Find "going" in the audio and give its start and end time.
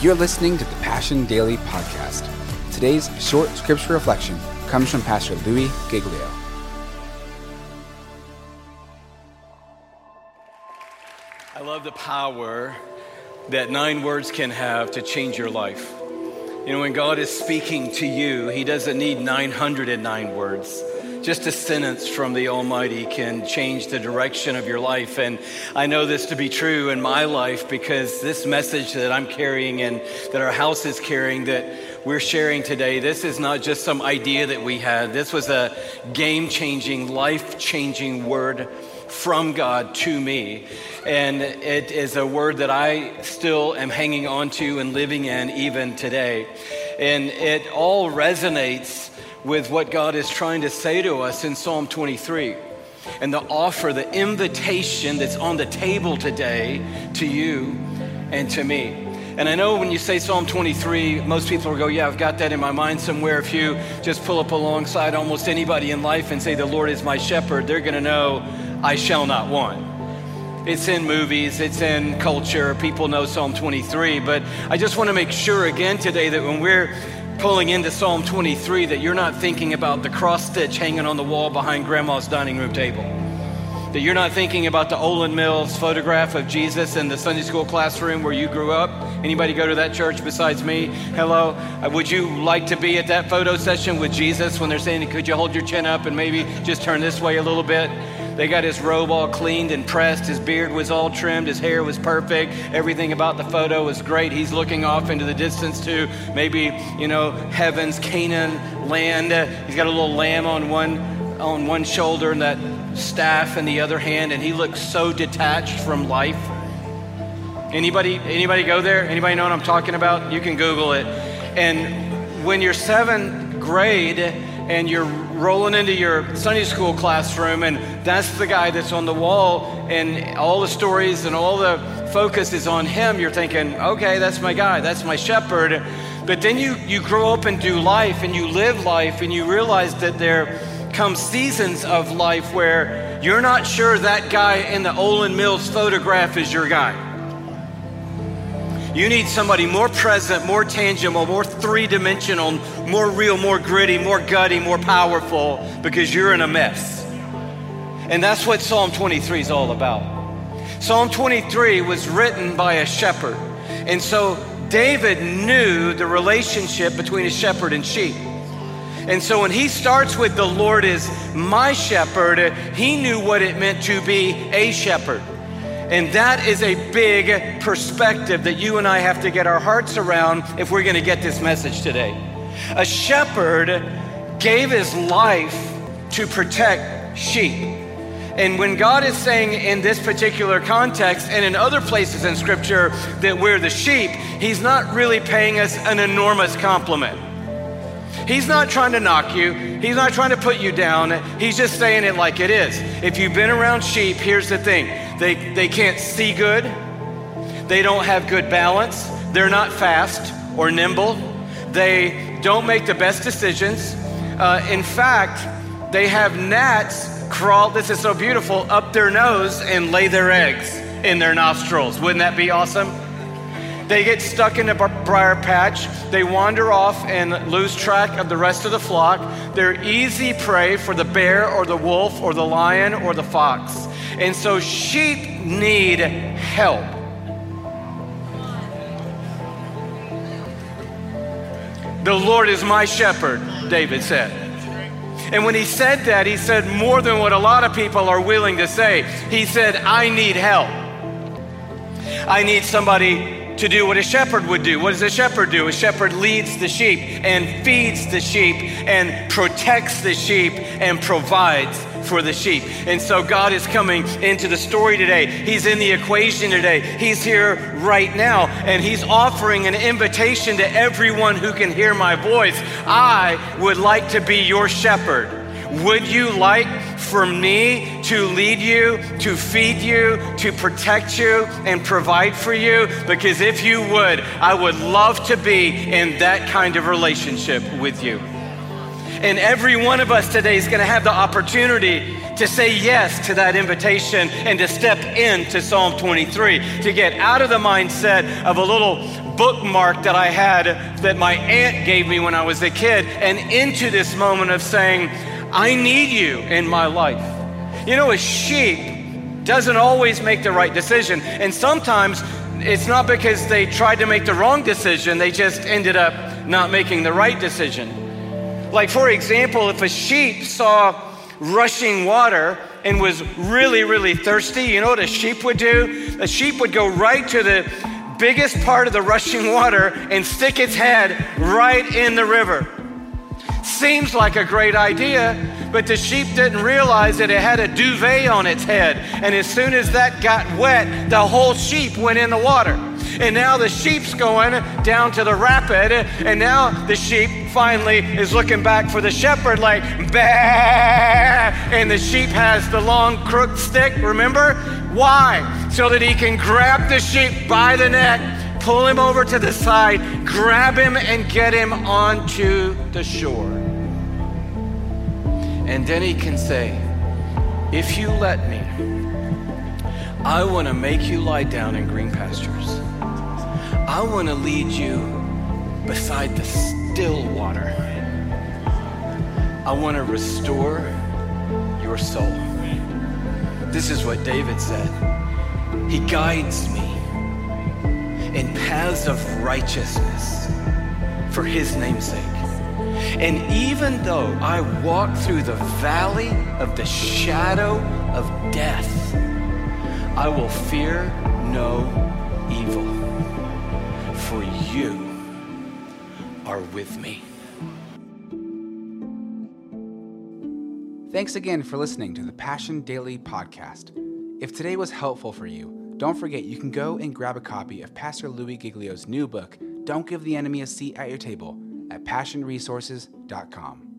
67.80-67.94, 180.84-180.94, 290.66-290.78, 344.14-344.52